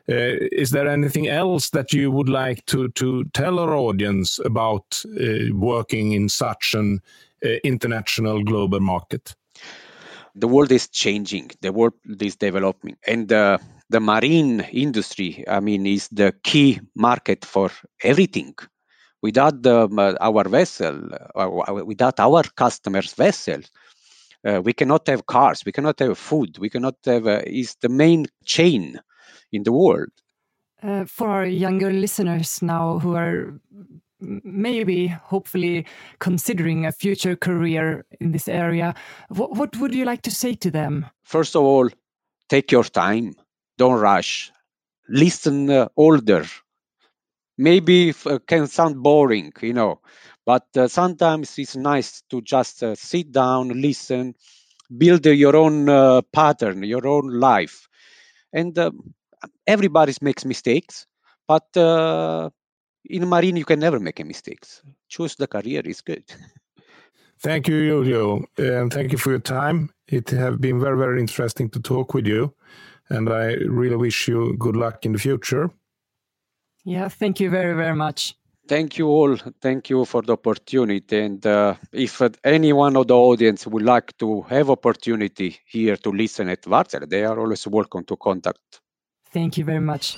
Uh, 0.09 0.37
is 0.53 0.71
there 0.71 0.88
anything 0.88 1.29
else 1.29 1.71
that 1.71 1.93
you 1.93 2.11
would 2.11 2.29
like 2.29 2.64
to 2.67 2.88
to 2.91 3.25
tell 3.33 3.59
our 3.59 3.75
audience 3.75 4.38
about 4.45 5.03
uh, 5.21 5.55
working 5.55 6.13
in 6.13 6.28
such 6.28 6.75
an 6.75 7.00
uh, 7.45 7.49
international 7.65 8.43
global 8.43 8.80
market? 8.80 9.35
The 10.35 10.49
world 10.49 10.73
is 10.73 10.89
changing. 10.89 11.52
The 11.61 11.73
world 11.73 11.95
is 12.21 12.37
developing, 12.37 12.97
and 13.06 13.32
uh, 13.32 13.58
the 13.91 14.00
marine 14.00 14.61
industry, 14.73 15.45
I 15.49 15.61
mean, 15.61 15.87
is 15.87 16.08
the 16.08 16.32
key 16.43 16.80
market 16.95 17.45
for 17.45 17.71
everything. 18.02 18.54
Without 19.23 19.63
the, 19.63 19.89
uh, 19.89 20.15
our 20.21 20.49
vessel, 20.49 21.08
without 21.87 22.21
our 22.21 22.43
customers' 22.56 23.15
vessels, 23.15 23.71
uh, 24.45 24.61
we 24.63 24.73
cannot 24.73 25.07
have 25.07 25.26
cars, 25.26 25.65
we 25.65 25.73
cannot 25.73 25.99
have 25.99 26.19
food, 26.19 26.59
we 26.59 26.71
cannot 26.71 26.97
have. 27.04 27.26
Uh, 27.26 27.41
is 27.47 27.76
the 27.80 27.89
main 27.89 28.26
chain 28.45 29.00
in 29.52 29.63
the 29.63 29.73
world. 29.73 30.11
Uh, 30.83 31.04
for 31.07 31.28
our 31.28 31.47
younger 31.47 31.91
listeners 31.91 32.61
now 32.61 32.99
who 32.99 33.15
are 33.15 33.59
maybe 34.21 35.07
hopefully 35.07 35.87
considering 36.19 36.85
a 36.85 36.93
future 36.93 37.37
career 37.37 38.04
in 38.21 38.33
this 38.33 38.49
area 38.49 38.95
what, 39.28 39.54
what 39.57 39.76
would 39.76 39.95
you 39.95 40.04
like 40.04 40.23
to 40.23 40.30
say 40.30 40.54
to 40.54 40.71
them 40.71 41.07
first 41.23 41.57
of 41.57 41.63
all 41.63 41.89
take 42.49 42.71
your 42.71 42.85
time 42.85 43.35
don't 43.76 44.00
rush 44.00 44.50
listen 45.09 45.71
uh, 45.71 45.89
older 45.97 46.45
maybe 47.59 48.15
uh, 48.26 48.39
can 48.47 48.67
sound 48.67 49.02
boring 49.02 49.52
you 49.61 49.73
know 49.73 50.00
but 50.47 50.67
uh, 50.76 50.89
sometimes 50.89 51.59
it's 51.59 51.76
nice 51.76 52.23
to 52.30 52.41
just 52.43 52.83
uh, 52.83 52.95
sit 52.95 53.33
down 53.33 53.69
listen 53.80 54.35
build 54.99 55.25
your 55.26 55.57
own 55.57 55.89
uh, 55.89 56.21
pattern 56.33 56.83
your 56.83 57.07
own 57.07 57.41
life 57.41 57.89
and 58.54 58.78
um, 58.78 59.15
everybody 59.67 60.15
makes 60.23 60.45
mistakes, 60.45 61.07
but 61.47 61.76
uh, 61.76 62.49
in 63.04 63.28
marine 63.28 63.57
you 63.57 63.65
can 63.65 63.80
never 63.80 64.00
make 64.00 64.21
a 64.21 64.25
mistakes. 64.25 64.83
Choose 65.09 65.35
the 65.37 65.47
career 65.47 65.83
is 65.85 66.00
good. 66.00 66.25
Thank 67.41 67.69
you, 67.69 67.85
Giulio, 67.85 68.45
and 68.57 68.93
thank 68.93 69.13
you 69.13 69.19
for 69.19 69.30
your 69.30 69.41
time. 69.41 69.91
It 70.07 70.30
has 70.30 70.57
been 70.57 70.80
very, 70.80 70.97
very 70.97 71.21
interesting 71.21 71.69
to 71.71 71.80
talk 71.80 72.15
with 72.15 72.26
you, 72.26 72.54
and 73.11 73.28
I 73.28 73.54
really 73.69 73.97
wish 73.97 74.28
you 74.28 74.57
good 74.57 74.76
luck 74.76 75.04
in 75.04 75.13
the 75.13 75.19
future. 75.19 75.71
Yeah, 76.85 77.09
thank 77.09 77.41
you 77.41 77.50
very, 77.50 77.75
very 77.75 77.95
much. 77.95 78.35
Thank 78.67 78.99
you 78.99 79.09
all. 79.09 79.37
Thank 79.61 79.91
you 79.91 80.05
for 80.05 80.23
the 80.23 80.33
opportunity. 80.33 81.21
And 81.21 81.47
uh, 81.47 81.75
if 81.93 82.23
uh, 82.23 82.31
anyone 82.43 82.97
of 82.97 83.07
the 83.07 83.15
audience 83.15 83.67
would 83.67 83.83
like 83.83 84.17
to 84.19 84.43
have 84.43 84.71
opportunity 84.71 85.59
here 85.67 85.97
to 85.97 86.11
listen 86.11 86.49
at 86.49 86.67
Wärtsilä, 86.67 87.07
they 87.07 87.25
are 87.25 87.41
always 87.41 87.67
welcome 87.67 88.05
to 88.05 88.17
contact 88.17 88.81
Thank 89.35 89.59
you 89.59 89.65
very 89.65 89.81
much. 89.81 90.17